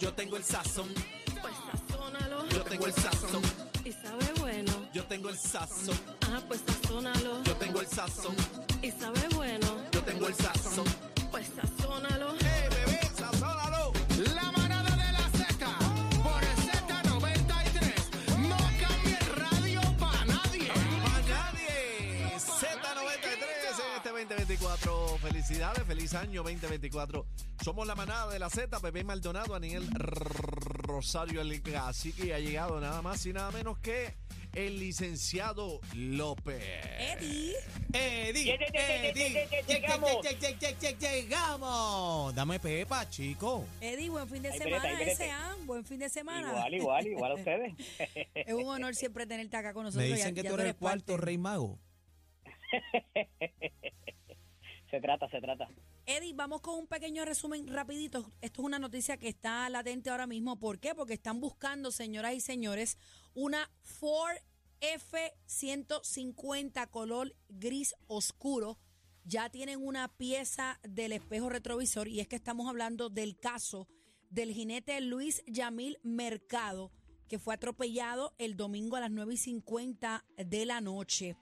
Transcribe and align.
Yo 0.00 0.12
tengo 0.12 0.36
el 0.36 0.44
sazón, 0.44 0.88
Pues 1.42 1.54
sazónalo. 1.88 2.46
yo 2.48 2.62
tengo 2.62 2.86
el 2.86 2.92
sazón, 2.92 3.42
Y 3.84 3.92
sabe 3.92 4.26
bueno. 4.38 4.72
yo 4.92 5.04
tengo 5.04 5.28
el 5.30 5.38
sazón, 5.38 5.96
Ah, 6.30 6.40
pues 6.46 6.60
sazónalo. 6.66 7.42
yo 7.44 7.54
tengo 7.56 7.80
el 7.80 7.86
sazón, 7.86 8.34
Y 8.82 8.90
sabe 8.90 9.20
bueno. 9.34 9.66
yo 9.92 10.02
tengo 10.02 10.26
el 10.28 10.34
sazón. 10.34 10.84
Pues 11.30 11.46
sazónalo. 11.54 12.34
¡Eh, 12.40 12.68
bebé, 12.70 13.00
sazónalo! 13.16 13.92
La 14.34 14.45
2024. 24.28 25.18
Felicidades, 25.18 25.84
feliz 25.84 26.14
año 26.14 26.42
2024. 26.42 27.26
Somos 27.64 27.86
la 27.86 27.94
manada 27.94 28.32
de 28.32 28.38
la 28.38 28.50
Z, 28.50 28.80
Pepe 28.80 29.04
Maldonado, 29.04 29.54
Aniel 29.54 29.86
Rosario 29.94 31.40
el 31.40 31.62
Cacique 31.62 32.26
y 32.26 32.32
ha 32.32 32.38
llegado 32.40 32.80
nada 32.80 33.02
más 33.02 33.24
y 33.26 33.32
nada 33.32 33.50
menos 33.52 33.78
que 33.78 34.14
el 34.54 34.78
licenciado 34.80 35.80
López. 35.94 36.60
Eddie. 36.62 37.54
Eddie, 37.92 38.54
Eddie, 38.54 38.54
lle- 38.56 38.72
lle- 39.12 39.48
lle- 39.48 39.66
llegamos. 39.66 40.10
lle- 40.10 40.38
lle- 40.38 40.58
lle- 40.58 40.76
lle- 40.78 40.98
llegamos. 40.98 42.34
Dame 42.34 42.58
pepa, 42.58 43.08
chico. 43.08 43.64
Eddie, 43.80 44.08
buen 44.10 44.28
fin 44.28 44.42
de 44.42 44.50
Ahí 44.50 44.58
semana 44.58 44.98
vete. 44.98 45.30
¿ah? 45.30 45.54
Buen 45.66 45.84
fin 45.84 45.98
de 46.00 46.08
semana. 46.08 46.48
Igual, 46.50 46.74
igual, 46.74 47.06
igual 47.06 47.30
a 47.32 47.34
ustedes. 47.36 47.74
Es 48.34 48.52
un 48.54 48.64
honor 48.66 48.94
siempre 48.96 49.26
tenerte 49.26 49.56
acá 49.56 49.72
con 49.72 49.84
nosotros. 49.84 50.08
Me 50.08 50.16
dicen 50.16 50.34
ya- 50.34 50.42
que 50.42 50.48
ya 50.48 50.50
tú 50.54 50.54
eres 50.60 50.68
el 50.72 50.76
cuarto 50.76 51.16
rey 51.16 51.38
mago. 51.38 51.78
se 54.90 55.00
trata, 55.00 55.28
se 55.28 55.40
trata. 55.40 55.68
Eddie, 56.06 56.34
vamos 56.34 56.60
con 56.60 56.78
un 56.78 56.86
pequeño 56.86 57.24
resumen 57.24 57.66
rapidito. 57.66 58.30
Esto 58.40 58.62
es 58.62 58.66
una 58.66 58.78
noticia 58.78 59.16
que 59.16 59.28
está 59.28 59.68
latente 59.68 60.10
ahora 60.10 60.26
mismo. 60.26 60.58
¿Por 60.58 60.78
qué? 60.78 60.94
Porque 60.94 61.14
están 61.14 61.40
buscando, 61.40 61.90
señoras 61.90 62.34
y 62.34 62.40
señores, 62.40 62.98
una 63.34 63.70
Ford 63.82 64.36
F-150 64.80 66.88
color 66.90 67.34
gris 67.48 67.94
oscuro. 68.06 68.78
Ya 69.24 69.50
tienen 69.50 69.84
una 69.84 70.16
pieza 70.16 70.78
del 70.84 71.12
espejo 71.12 71.48
retrovisor 71.48 72.06
y 72.06 72.20
es 72.20 72.28
que 72.28 72.36
estamos 72.36 72.68
hablando 72.68 73.08
del 73.08 73.38
caso 73.38 73.88
del 74.30 74.52
jinete 74.52 75.00
Luis 75.00 75.42
Yamil 75.46 75.98
Mercado, 76.02 76.92
que 77.28 77.40
fue 77.40 77.54
atropellado 77.54 78.34
el 78.38 78.56
domingo 78.56 78.96
a 78.96 79.00
las 79.00 79.10
9 79.10 79.34
y 79.34 79.36
50 79.36 80.24
de 80.36 80.66
la 80.66 80.80
noche. 80.80 81.36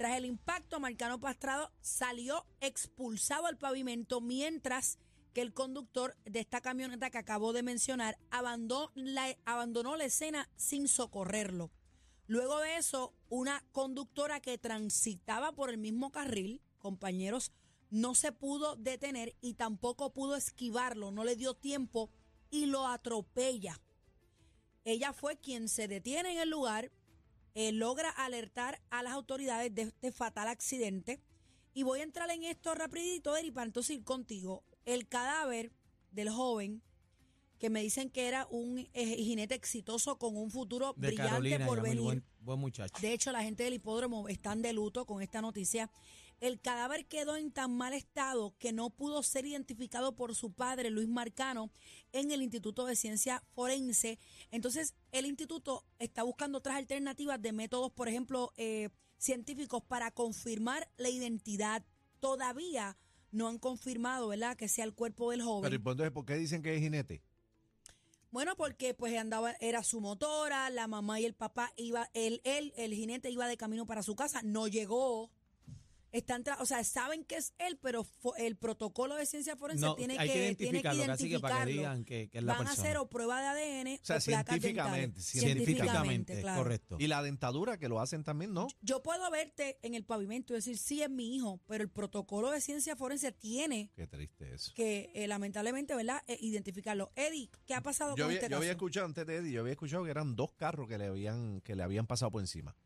Tras 0.00 0.16
el 0.16 0.24
impacto, 0.24 0.80
Marcano 0.80 1.20
Pastrado 1.20 1.70
salió 1.82 2.46
expulsado 2.62 3.44
al 3.44 3.58
pavimento 3.58 4.22
mientras 4.22 4.98
que 5.34 5.42
el 5.42 5.52
conductor 5.52 6.16
de 6.24 6.40
esta 6.40 6.62
camioneta 6.62 7.10
que 7.10 7.18
acabo 7.18 7.52
de 7.52 7.62
mencionar 7.62 8.18
abandonó 8.30 8.90
la, 8.94 9.36
abandonó 9.44 9.96
la 9.96 10.06
escena 10.06 10.48
sin 10.56 10.88
socorrerlo. 10.88 11.70
Luego 12.26 12.60
de 12.60 12.78
eso, 12.78 13.12
una 13.28 13.62
conductora 13.72 14.40
que 14.40 14.56
transitaba 14.56 15.52
por 15.52 15.68
el 15.68 15.76
mismo 15.76 16.10
carril, 16.10 16.62
compañeros, 16.78 17.52
no 17.90 18.14
se 18.14 18.32
pudo 18.32 18.76
detener 18.76 19.36
y 19.42 19.52
tampoco 19.52 20.14
pudo 20.14 20.34
esquivarlo, 20.34 21.10
no 21.10 21.24
le 21.24 21.36
dio 21.36 21.52
tiempo 21.52 22.08
y 22.48 22.64
lo 22.64 22.86
atropella. 22.86 23.78
Ella 24.86 25.12
fue 25.12 25.36
quien 25.36 25.68
se 25.68 25.88
detiene 25.88 26.32
en 26.32 26.38
el 26.38 26.48
lugar, 26.48 26.90
eh, 27.54 27.72
logra 27.72 28.10
alertar 28.10 28.80
a 28.90 29.02
las 29.02 29.12
autoridades 29.12 29.74
de 29.74 29.82
este 29.82 30.12
fatal 30.12 30.48
accidente. 30.48 31.20
Y 31.74 31.82
voy 31.82 32.00
a 32.00 32.02
entrar 32.02 32.30
en 32.30 32.44
esto 32.44 32.74
rapidito, 32.74 33.36
Eri, 33.36 33.50
para 33.50 33.66
entonces 33.66 33.96
ir 33.96 34.04
contigo. 34.04 34.64
El 34.84 35.06
cadáver 35.06 35.72
del 36.10 36.30
joven, 36.30 36.82
que 37.58 37.70
me 37.70 37.82
dicen 37.82 38.10
que 38.10 38.26
era 38.26 38.46
un 38.50 38.78
eh, 38.78 39.16
jinete 39.16 39.54
exitoso 39.54 40.18
con 40.18 40.36
un 40.36 40.50
futuro 40.50 40.94
De 40.96 41.08
brillante 41.08 41.30
Carolina, 41.30 41.66
por 41.66 41.82
venir. 41.82 42.00
buen, 42.00 42.24
buen 42.40 42.58
muchacho. 42.58 42.94
De 43.00 43.12
hecho, 43.12 43.30
la 43.32 43.42
gente 43.42 43.64
del 43.64 43.74
hipódromo 43.74 44.28
están 44.28 44.62
de 44.62 44.72
luto 44.72 45.04
con 45.04 45.22
esta 45.22 45.40
noticia. 45.40 45.90
El 46.40 46.58
cadáver 46.58 47.06
quedó 47.06 47.36
en 47.36 47.52
tan 47.52 47.76
mal 47.76 47.92
estado 47.92 48.54
que 48.58 48.72
no 48.72 48.88
pudo 48.88 49.22
ser 49.22 49.44
identificado 49.44 50.16
por 50.16 50.34
su 50.34 50.52
padre, 50.52 50.88
Luis 50.88 51.08
Marcano, 51.08 51.70
en 52.12 52.30
el 52.30 52.42
Instituto 52.42 52.86
de 52.86 52.96
Ciencia 52.96 53.44
Forense. 53.52 54.18
Entonces, 54.50 54.94
el 55.12 55.26
instituto 55.26 55.84
está 55.98 56.22
buscando 56.22 56.58
otras 56.58 56.76
alternativas 56.76 57.42
de 57.42 57.52
métodos, 57.52 57.92
por 57.92 58.08
ejemplo, 58.08 58.52
eh, 58.56 58.88
científicos 59.18 59.82
para 59.86 60.10
confirmar 60.10 60.90
la 60.96 61.10
identidad. 61.10 61.84
Todavía 62.20 62.96
no 63.32 63.46
han 63.46 63.58
confirmado, 63.58 64.28
¿verdad?, 64.28 64.56
que 64.56 64.68
sea 64.68 64.86
el 64.86 64.94
cuerpo 64.94 65.30
del 65.32 65.42
joven. 65.42 65.62
Pero 65.62 65.74
¿y 65.74 65.76
entonces 65.76 66.10
por 66.10 66.24
qué 66.24 66.36
dicen 66.36 66.62
que 66.62 66.74
es 66.74 66.80
jinete? 66.80 67.22
Bueno, 68.30 68.56
porque 68.56 68.94
pues 68.94 69.16
andaba, 69.18 69.52
era 69.60 69.82
su 69.82 70.00
motora, 70.00 70.70
la 70.70 70.86
mamá 70.86 71.20
y 71.20 71.26
el 71.26 71.34
papá 71.34 71.72
iba, 71.76 72.08
él, 72.14 72.40
él, 72.44 72.72
el 72.76 72.94
jinete 72.94 73.30
iba 73.30 73.46
de 73.46 73.56
camino 73.56 73.86
para 73.86 74.02
su 74.02 74.14
casa, 74.14 74.40
no 74.42 74.68
llegó. 74.68 75.30
Están, 76.12 76.42
tra- 76.44 76.56
o 76.60 76.66
sea, 76.66 76.82
saben 76.84 77.24
que 77.24 77.36
es 77.36 77.54
él, 77.58 77.78
pero 77.80 78.06
el 78.38 78.56
protocolo 78.56 79.14
de 79.14 79.26
ciencia 79.26 79.56
forense 79.56 79.84
No, 79.86 79.94
tiene, 79.94 80.18
hay 80.18 80.28
que, 80.28 80.34
que 80.34 80.54
tiene 80.56 80.82
que 80.82 80.88
identificarlo, 80.88 81.06
casi 81.06 81.28
que 81.30 81.38
para 81.38 81.54
que 81.64 81.70
identificarlo. 81.70 81.92
digan 81.92 82.04
que, 82.04 82.28
que 82.30 82.38
es 82.38 82.44
la 82.44 82.54
Van 82.54 82.66
a 82.66 82.72
hacer 82.72 82.96
o 82.96 83.08
prueba 83.08 83.40
de 83.40 83.46
ADN 83.48 84.00
O 84.02 84.04
sea, 84.04 84.16
o 84.16 84.20
científicamente. 84.20 85.20
Científicamente, 85.20 86.40
claro. 86.40 86.62
correcto. 86.62 86.96
Y 86.98 87.06
la 87.06 87.22
dentadura 87.22 87.78
que 87.78 87.88
lo 87.88 88.00
hacen 88.00 88.24
también, 88.24 88.52
¿no? 88.52 88.68
Yo 88.80 89.02
puedo 89.02 89.30
verte 89.30 89.78
en 89.82 89.94
el 89.94 90.04
pavimento 90.04 90.52
y 90.52 90.56
decir, 90.56 90.78
sí, 90.78 91.02
es 91.02 91.10
mi 91.10 91.34
hijo, 91.36 91.60
pero 91.66 91.82
el 91.84 91.90
protocolo 91.90 92.50
de 92.50 92.60
ciencia 92.60 92.96
forense 92.96 93.32
tiene 93.32 93.90
Qué 93.94 94.06
triste 94.06 94.54
eso. 94.54 94.72
que, 94.74 95.10
eh, 95.14 95.26
lamentablemente, 95.28 95.94
¿verdad?, 95.94 96.22
Eh, 96.26 96.38
identificarlo. 96.40 97.12
Eddie, 97.16 97.50
¿qué 97.66 97.74
ha 97.74 97.82
pasado 97.82 98.10
Yo 98.16 98.24
con 98.24 98.24
había, 98.26 98.38
este 98.38 98.50
yo 98.50 98.56
había 98.58 98.70
escuchado 98.72 99.06
antes 99.06 99.26
de 99.26 99.36
Eddie, 99.36 99.52
yo 99.52 99.60
había 99.60 99.72
escuchado 99.72 100.04
que 100.04 100.10
eran 100.10 100.36
dos 100.36 100.50
carros 100.56 100.88
que 100.88 100.98
le 100.98 101.06
habían, 101.06 101.60
que 101.62 101.74
le 101.74 101.82
habían 101.82 102.06
pasado 102.06 102.30
por 102.30 102.40
encima. 102.40 102.76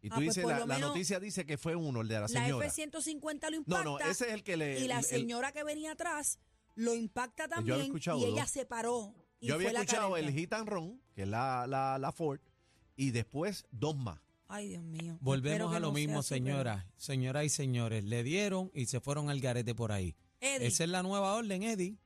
Y 0.00 0.08
tú 0.08 0.14
Ah, 0.14 0.16
pues 0.24 0.34
dices, 0.36 0.44
la, 0.46 0.64
la 0.66 0.78
noticia 0.78 1.18
dice 1.20 1.44
que 1.44 1.58
fue 1.58 1.74
uno, 1.74 2.00
el 2.02 2.08
de 2.08 2.14
la 2.14 2.20
La 2.22 2.28
señora. 2.28 2.66
F-150 2.66 3.42
lo 3.44 3.50
no, 3.50 3.56
impacta. 3.56 3.84
no, 3.84 3.98
ese 4.00 4.26
es 4.28 4.32
el 4.34 4.44
que 4.44 4.56
le... 4.56 4.78
y 4.80 4.86
la 4.88 4.98
el- 5.00 5.04
el- 5.04 5.04
señora 5.04 5.52
que 5.52 5.64
venía 5.64 5.92
atrás 5.92 6.38
lo 6.76 6.94
impacta 6.94 7.48
Yo 7.48 7.54
había 7.56 7.74
también 7.74 7.80
escuchado 7.86 8.18
y 8.20 8.24
ella 8.26 8.46
se 8.46 8.64
paró. 8.64 9.12
Y 9.40 9.48
yo 9.48 9.54
había 9.54 9.72
la 9.72 9.80
escuchado 9.80 10.16
el. 10.16 10.32
Hit 10.32 10.52
and 10.52 10.68
Run, 10.68 11.00
que 11.14 11.22
es 11.22 11.28
la, 11.28 11.66
la, 11.66 11.98
la 11.98 12.12
Ford, 12.12 12.40
y 12.96 13.10
después 13.10 13.66
dos 13.72 13.96
más. 13.96 14.20
Ay, 14.48 14.68
Dios 14.68 14.82
mío. 14.84 15.18
Volvemos 15.20 15.74
a 15.74 15.80
lo 15.80 15.88
no 15.88 15.92
mismo, 15.92 16.22
señoras, 16.22 16.86
señoras 16.96 17.44
y 17.44 17.48
señores. 17.48 18.04
Le 18.04 18.22
dieron 18.22 18.70
y 18.74 18.86
se 18.86 19.00
fueron 19.00 19.28
al 19.30 19.40
garete 19.40 19.74
por 19.74 19.92
ahí. 19.92 20.16
Eddie, 20.40 20.68
Esa 20.68 20.84
es 20.84 20.90
la 20.90 21.02
nueva 21.02 21.34
orden, 21.34 21.62
Eddie. 21.64 21.96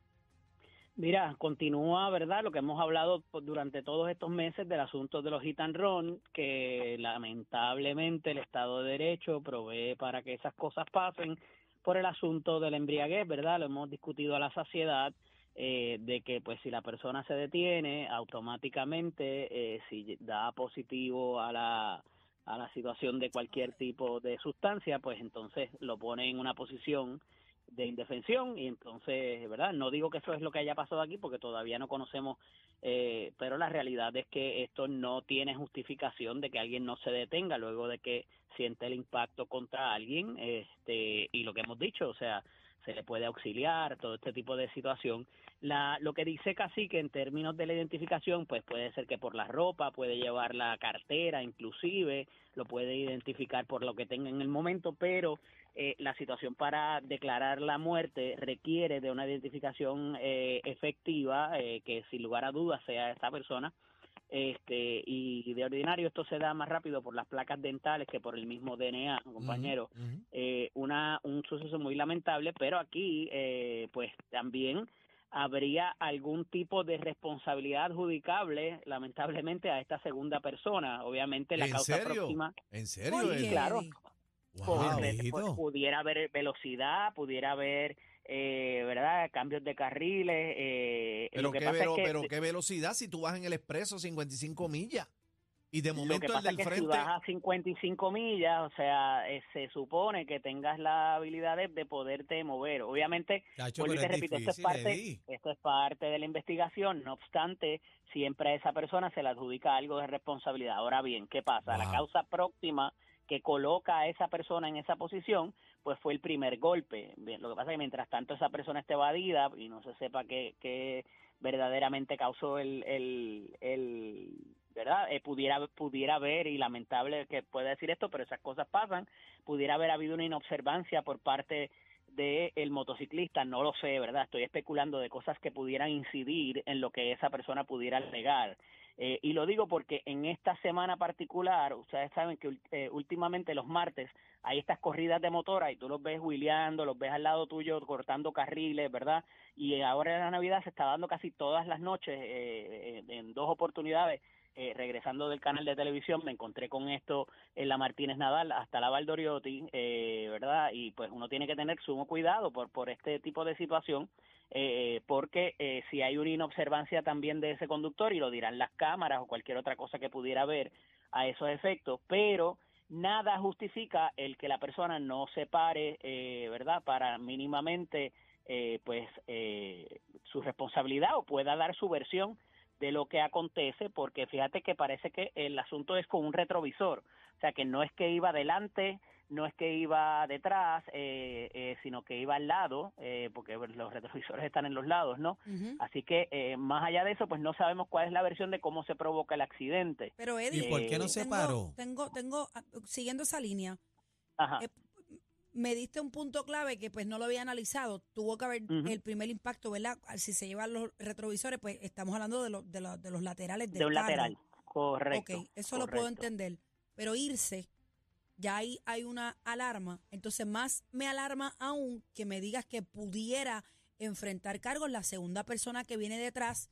Mira, 1.03 1.35
continúa, 1.37 2.09
¿verdad? 2.11 2.45
Lo 2.45 2.53
que 2.53 2.61
hemos 2.61 2.81
hablado 2.81 3.25
durante 3.43 3.83
todos 3.83 4.09
estos 4.09 4.31
meses 4.31 4.69
del 4.69 4.79
asunto 4.79 5.21
de 5.21 5.33
los 5.33 5.43
hit 5.43 5.59
and 5.59 5.75
run, 5.77 6.21
que 6.33 6.95
lamentablemente 7.01 8.31
el 8.31 8.39
Estado 8.39 8.85
de 8.85 8.93
Derecho 8.93 9.41
provee 9.41 9.97
para 9.97 10.23
que 10.23 10.35
esas 10.35 10.55
cosas 10.55 10.87
pasen 10.93 11.37
por 11.83 11.97
el 11.97 12.07
asunto 12.07 12.61
del 12.61 12.75
embriaguez, 12.75 13.27
¿verdad? 13.27 13.59
Lo 13.59 13.67
hemos 13.67 13.91
discutido 13.91 14.37
a 14.37 14.39
la 14.39 14.53
saciedad, 14.53 15.13
eh, 15.57 15.97
de 16.03 16.21
que 16.21 16.41
pues 16.41 16.61
si 16.61 16.71
la 16.71 16.83
persona 16.83 17.25
se 17.25 17.35
detiene, 17.35 18.07
automáticamente, 18.09 19.49
eh, 19.51 19.81
si 19.91 20.17
da 20.21 20.53
positivo 20.53 21.41
a 21.41 21.53
la 21.53 22.05
a 22.45 22.59
la 22.59 22.73
situación 22.75 23.19
de 23.19 23.31
cualquier 23.31 23.73
tipo 23.73 24.21
de 24.21 24.39
sustancia, 24.39 25.01
pues 25.01 25.21
entonces 25.21 25.69
lo 25.81 25.97
pone 25.97 26.29
en 26.29 26.39
una 26.39 26.55
posición 26.55 27.21
de 27.69 27.87
indefensión 27.87 28.59
y 28.59 28.67
entonces, 28.67 29.49
¿verdad? 29.49 29.73
No 29.73 29.91
digo 29.91 30.11
que 30.11 30.19
eso 30.19 30.35
es 30.35 30.43
lo 30.43 30.51
que 30.51 30.59
haya 30.59 30.75
pasado 30.75 31.01
aquí 31.01 31.17
porque 31.17 31.39
todavía 31.39 31.79
no 31.79 31.89
conocemos, 31.89 32.39
eh, 32.83 33.33
pero 33.39 33.57
la 33.57 33.69
realidad 33.69 34.15
es 34.17 34.27
que 34.27 34.63
esto 34.63 34.89
no 34.89 35.23
tiene 35.23 35.55
justificación 35.55 36.41
de 36.41 36.51
que 36.51 36.59
alguien 36.59 36.85
no 36.85 36.97
se 36.97 37.11
detenga 37.11 37.59
luego 37.59 37.89
de 37.89 37.99
que 37.99 38.27
siente 38.57 38.87
el 38.87 38.95
impacto 38.95 39.47
contra 39.47 39.95
alguien, 39.95 40.37
este, 40.39 41.29
y 41.33 41.43
lo 41.43 41.55
que 41.55 41.63
hemos 41.63 41.79
dicho, 41.79 42.09
o 42.09 42.15
sea, 42.15 42.43
se 42.85 42.95
le 42.95 43.05
puede 43.05 43.27
auxiliar, 43.27 43.97
todo 43.97 44.17
este 44.17 44.33
tipo 44.33 44.57
de 44.57 44.69
situación. 44.71 45.27
La, 45.61 45.97
lo 46.01 46.13
que 46.13 46.25
dice 46.25 46.55
Cacique 46.55 46.99
en 46.99 47.09
términos 47.09 47.57
de 47.57 47.67
la 47.67 47.75
identificación, 47.75 48.47
pues 48.47 48.65
puede 48.65 48.93
ser 48.93 49.07
que 49.07 49.19
por 49.19 49.35
la 49.35 49.47
ropa, 49.47 49.93
puede 49.93 50.17
llevar 50.17 50.55
la 50.55 50.77
cartera, 50.79 51.43
inclusive, 51.43 52.27
lo 52.55 52.65
puede 52.65 52.97
identificar 52.97 53.65
por 53.67 53.85
lo 53.85 53.95
que 53.95 54.07
tenga 54.07 54.29
en 54.29 54.43
el 54.43 54.49
momento, 54.49 54.93
pero 54.93 55.39
eh, 55.75 55.95
la 55.99 56.15
situación 56.15 56.55
para 56.55 57.01
declarar 57.03 57.61
la 57.61 57.79
muerte 57.79 58.35
requiere 58.39 59.01
de 59.01 59.11
una 59.11 59.27
identificación 59.27 60.17
eh, 60.21 60.61
efectiva, 60.65 61.59
eh, 61.59 61.81
que 61.85 62.05
sin 62.11 62.23
lugar 62.23 62.45
a 62.45 62.53
dudas 62.53 62.83
sea 62.85 63.11
esta 63.11 63.31
persona, 63.31 63.73
este 64.33 65.03
y 65.05 65.53
de 65.53 65.65
ordinario 65.65 66.09
esto 66.09 66.25
se 66.25 66.39
da 66.39 66.55
más 66.55 66.69
rápido 66.69 67.03
por 67.03 67.15
las 67.15 67.27
placas 67.27 67.61
dentales 67.61 68.09
que 68.09 68.19
por 68.19 68.37
el 68.37 68.47
mismo 68.47 68.79
DNA, 68.79 69.21
compañero. 69.25 69.91
Eh, 70.33 70.71
una 70.75 71.21
un 71.23 71.43
suceso 71.45 71.79
muy 71.79 71.95
lamentable, 71.95 72.55
pero 72.59 72.79
aquí 72.79 73.29
eh, 73.31 73.89
pues 73.93 74.11
también 74.31 74.89
habría 75.31 75.95
algún 75.99 76.47
tipo 76.47 76.83
de 76.83 76.97
responsabilidad 76.97 77.87
adjudicable, 77.87 78.81
lamentablemente, 78.87 79.71
a 79.71 79.81
esta 79.81 79.99
segunda 80.01 80.41
persona. 80.41 81.05
Obviamente 81.05 81.57
la 81.59 81.67
¿En 81.67 81.73
causa 81.73 81.97
serio? 81.97 82.15
próxima 82.15 82.55
¿En 82.71 82.87
serio? 82.87 83.19
oye, 83.19 83.37
Eddie? 83.37 83.51
claro. 83.51 83.81
Wow. 84.55 84.99
pues, 85.31 85.45
pudiera 85.57 86.01
haber 86.01 86.31
velocidad, 86.31 87.15
pudiera 87.15 87.53
haber 87.53 87.97
eh, 88.25 88.83
¿verdad? 88.87 89.31
Cambios 89.33 89.65
de 89.65 89.75
carriles. 89.75 90.55
Eh, 90.57 91.29
Pero, 91.33 91.43
lo 91.43 91.53
que 91.53 91.59
qué, 91.59 91.65
pasa 91.65 91.79
velo- 91.79 91.91
es 91.93 91.97
que 91.97 92.03
pero 92.05 92.23
qué 92.23 92.41
velocidad 92.41 92.93
si 92.95 93.09
tú 93.09 93.23
vas 93.23 93.37
en 93.37 93.45
el 93.45 93.53
expreso 93.53 93.99
55 93.99 94.69
millas. 94.69 95.09
Y 95.75 95.81
de 95.81 95.89
Lo 95.89 95.95
que 95.95 96.01
momento 96.03 96.27
el 96.27 96.33
pasa 96.35 96.49
del 96.49 96.51
es 96.51 96.57
que 96.59 96.63
si 96.65 96.69
frente. 96.83 96.87
vas 96.99 97.09
a 97.09 97.21
55 97.25 98.11
millas, 98.13 98.61
o 98.61 98.77
sea, 98.77 99.29
eh, 99.31 99.43
se 99.55 99.69
supone 99.71 100.27
que 100.27 100.39
tengas 100.39 100.79
la 100.79 101.15
habilidad 101.15 101.57
de, 101.57 101.69
de 101.69 101.87
poderte 101.87 102.45
mover. 102.45 102.83
Obviamente, 102.83 103.43
Chacho, 103.57 103.85
te 103.85 103.95
es 103.95 104.03
repito, 104.03 104.37
esto 104.37 104.51
es, 104.51 104.61
parte, 104.61 105.21
esto 105.27 105.51
es 105.51 105.59
parte 105.61 106.05
de 106.07 106.19
la 106.19 106.27
investigación. 106.27 107.03
No 107.05 107.15
obstante, 107.15 107.81
siempre 108.13 108.51
a 108.51 108.55
esa 108.57 108.73
persona 108.75 109.11
se 109.15 109.23
le 109.23 109.31
adjudica 109.31 109.75
algo 109.75 109.97
de 109.99 110.09
responsabilidad. 110.09 110.77
Ahora 110.77 111.01
bien, 111.01 111.27
¿qué 111.27 111.43
pasa? 111.43 111.79
La 111.79 111.91
causa 111.91 112.23
próxima 112.25 112.93
que 113.27 113.41
coloca 113.41 114.01
a 114.01 114.09
esa 114.09 114.29
persona 114.29 114.69
en 114.69 114.77
esa 114.77 114.97
posición, 114.97 115.55
pues 115.83 115.99
fue 116.01 116.13
el 116.13 116.21
primer 116.21 116.59
golpe. 116.59 117.15
Lo 117.17 117.49
que 117.49 117.57
pasa 117.57 117.71
es 117.71 117.75
que 117.75 117.79
mientras 117.79 118.09
tanto 118.09 118.35
esa 118.35 118.49
persona 118.49 118.81
esté 118.81 118.95
evadida 118.95 119.51
y 119.57 119.69
no 119.69 119.83
se 119.83 119.95
sepa 119.95 120.25
qué, 120.25 121.05
verdaderamente 121.41 122.17
causó 122.17 122.59
el, 122.59 122.85
el, 122.87 123.57
el 123.61 124.29
¿verdad? 124.75 125.11
Eh, 125.11 125.21
pudiera, 125.21 125.67
pudiera 125.69 126.17
haber, 126.17 126.47
y 126.47 126.59
lamentable 126.59 127.27
que 127.27 127.43
pueda 127.43 127.71
decir 127.71 127.91
esto, 127.91 128.09
pero 128.09 128.25
esas 128.25 128.41
cosas 128.41 128.67
pasan, 128.69 129.07
pudiera 129.45 129.75
haber 129.75 129.91
habido 129.91 130.15
una 130.15 130.25
inobservancia 130.25 131.03
por 131.03 131.19
parte 131.19 131.71
del 132.09 132.71
motociclista, 132.71 133.45
no 133.45 133.63
lo 133.63 133.73
sé, 133.75 133.99
¿verdad? 133.99 134.25
Estoy 134.25 134.43
especulando 134.43 134.99
de 134.99 135.09
cosas 135.09 135.39
que 135.39 135.51
pudieran 135.51 135.91
incidir 135.91 136.63
en 136.67 136.81
lo 136.81 136.91
que 136.91 137.13
esa 137.13 137.31
persona 137.31 137.65
pudiera 137.65 137.97
alegar. 137.99 138.57
Eh, 138.99 139.19
y 139.23 139.33
lo 139.33 139.47
digo 139.47 139.67
porque 139.67 140.03
en 140.05 140.27
esta 140.27 140.57
semana 140.57 140.97
particular, 140.97 141.75
ustedes 141.75 142.13
saben 142.13 142.37
que 142.37 142.57
eh, 142.71 142.89
últimamente 142.93 143.55
los 143.55 143.67
martes 143.67 144.11
hay 144.43 144.59
estas 144.59 144.79
corridas 144.79 145.21
de 145.21 145.31
motora 145.31 145.71
y 145.71 145.77
tú 145.77 145.89
los 145.89 146.03
ves 146.03 146.21
huileando, 146.21 146.85
los 146.85 146.99
ves 146.99 147.13
al 147.13 147.23
lado 147.23 147.47
tuyo 147.47 147.81
cortando 147.87 148.33
carriles, 148.33 148.91
¿verdad? 148.91 149.25
Y 149.57 149.81
ahora 149.81 150.15
en 150.15 150.21
la 150.21 150.31
Navidad 150.31 150.63
se 150.63 150.71
está 150.71 150.85
dando 150.85 151.09
casi 151.09 151.31
todas 151.31 151.67
las 151.67 151.81
noches, 151.81 152.19
eh, 152.21 153.03
en 153.09 153.33
dos 153.35 153.49
oportunidades, 153.49 154.21
eh, 154.55 154.75
regresando 154.77 155.29
del 155.29 155.41
canal 155.41 155.65
de 155.65 155.77
televisión, 155.77 156.23
me 156.25 156.33
encontré 156.33 156.69
con 156.69 156.89
esto 156.89 157.27
en 157.55 157.69
la 157.69 157.79
Martínez 157.79 158.19
Nadal 158.19 158.53
hasta 158.53 158.81
la 158.81 158.91
Valdoriotti, 158.91 159.65
eh, 159.73 160.29
¿verdad? 160.31 160.71
Y 160.73 160.91
pues 160.93 161.11
uno 161.11 161.29
tiene 161.29 161.47
que 161.47 161.57
tener 161.57 161.81
sumo 161.81 162.07
cuidado 162.07 162.51
por, 162.51 162.69
por 162.71 162.91
este 162.91 163.19
tipo 163.21 163.45
de 163.45 163.57
situación, 163.57 164.09
eh, 164.51 165.01
porque 165.07 165.55
eh, 165.59 165.83
si 165.91 166.03
hay 166.03 166.19
una 166.19 166.29
inobservancia 166.29 167.03
también 167.03 167.41
de 167.41 167.53
ese 167.53 167.67
conductor, 167.67 168.13
y 168.13 168.19
lo 168.19 168.31
dirán 168.31 168.59
las 168.59 168.71
cámaras 168.73 169.21
o 169.23 169.27
cualquier 169.27 169.57
otra 169.57 169.77
cosa 169.77 169.99
que 169.99 170.11
pudiera 170.11 170.43
haber 170.43 170.71
a 171.11 171.27
esos 171.27 171.49
efectos, 171.49 172.01
pero 172.07 172.59
nada 172.91 173.39
justifica 173.39 174.13
el 174.19 174.37
que 174.37 174.49
la 174.49 174.59
persona 174.59 174.99
no 174.99 175.27
se 175.35 175.47
pare, 175.47 175.99
eh, 176.03 176.49
¿verdad? 176.51 176.83
Para 176.85 177.17
mínimamente, 177.17 178.13
eh, 178.45 178.81
pues, 178.85 179.09
su 180.25 180.43
responsabilidad 180.43 181.17
o 181.17 181.23
pueda 181.23 181.57
dar 181.57 181.75
su 181.75 181.89
versión 181.89 182.37
de 182.83 182.91
lo 182.91 183.07
que 183.07 183.21
acontece, 183.21 183.91
porque 183.91 184.27
fíjate 184.27 184.61
que 184.61 184.75
parece 184.75 185.13
que 185.13 185.31
el 185.37 185.57
asunto 185.57 185.97
es 185.97 186.05
con 186.09 186.25
un 186.25 186.33
retrovisor, 186.33 186.99
o 186.99 187.41
sea 187.41 187.53
que 187.53 187.65
no 187.65 187.85
es 187.85 187.93
que 187.93 188.11
iba 188.11 188.31
adelante, 188.31 188.99
no 189.29 189.47
es 189.47 189.55
que 189.55 189.77
iba 189.77 190.27
detrás, 190.27 190.83
eh, 190.93 191.49
eh, 191.55 191.77
sino 191.85 192.03
que 192.03 192.19
iba 192.19 192.35
al 192.35 192.49
lado, 192.49 192.93
eh, 192.99 193.31
porque 193.33 193.57
los 193.57 193.93
retrovisores 193.93 194.45
están 194.45 194.67
en 194.67 194.75
los 194.75 194.85
lados, 194.85 195.21
¿no? 195.21 195.39
Así 195.79 196.03
que 196.03 196.27
eh, 196.33 196.57
más 196.57 196.83
allá 196.83 197.05
de 197.05 197.13
eso, 197.13 197.29
pues 197.29 197.41
no 197.41 197.55
sabemos 197.55 197.87
cuál 197.89 198.09
es 198.09 198.13
la 198.13 198.21
versión 198.21 198.51
de 198.51 198.59
cómo 198.59 198.83
se 198.83 198.97
provoca 198.97 199.37
el 199.37 199.43
accidente. 199.43 200.13
Pero 200.17 200.41
¿Y 200.41 200.47
Eddie, 200.47 200.69
por 200.69 200.81
qué 200.85 200.99
no 200.99 201.07
se 201.07 201.21
tengo, 201.21 201.31
paró? 201.37 201.73
tengo, 201.77 202.11
tengo, 202.11 202.49
ah, 202.57 202.65
siguiendo 202.85 203.23
esa 203.23 203.39
línea, 203.39 203.79
Ajá. 204.37 204.59
Me 205.53 205.75
diste 205.75 206.01
un 206.01 206.11
punto 206.11 206.45
clave 206.45 206.79
que 206.79 206.91
pues 206.91 207.07
no 207.07 207.19
lo 207.19 207.27
había 207.27 207.43
analizado. 207.43 208.01
Tuvo 208.15 208.39
que 208.39 208.45
haber 208.47 208.63
el 208.71 209.01
primer 209.03 209.29
impacto, 209.29 209.71
¿verdad? 209.71 209.99
Si 210.17 210.33
se 210.33 210.47
llevan 210.47 210.73
los 210.73 210.91
retrovisores, 210.99 211.59
pues 211.61 211.79
estamos 211.83 212.15
hablando 212.15 212.43
de, 212.43 212.51
los 212.51 212.71
de, 212.71 212.81
los- 212.81 213.01
de 213.03 213.11
los 213.11 213.23
laterales 213.23 213.71
del 213.71 213.79
de 213.81 213.85
un 213.87 213.93
carro. 213.95 214.07
lateral. 214.09 214.39
Correcto. 214.65 215.41
Ok, 215.41 215.49
eso 215.55 215.77
lo 215.79 215.87
puedo 215.87 216.09
entender. 216.09 216.59
Pero 216.95 217.15
irse, 217.15 217.69
ya 218.39 218.57
ahí 218.57 218.79
hay 218.87 219.05
una 219.05 219.37
alarma. 219.45 220.01
Entonces, 220.11 220.47
más 220.47 220.85
me 220.91 221.07
alarma 221.07 221.55
aún 221.59 222.03
que 222.15 222.25
me 222.25 222.41
digas 222.41 222.65
que 222.65 222.83
pudiera 222.83 223.63
enfrentar 223.99 224.59
cargos 224.61 224.91
la 224.91 225.03
segunda 225.03 225.45
persona 225.45 225.85
que 225.85 225.99
viene 225.99 226.19
detrás, 226.19 226.71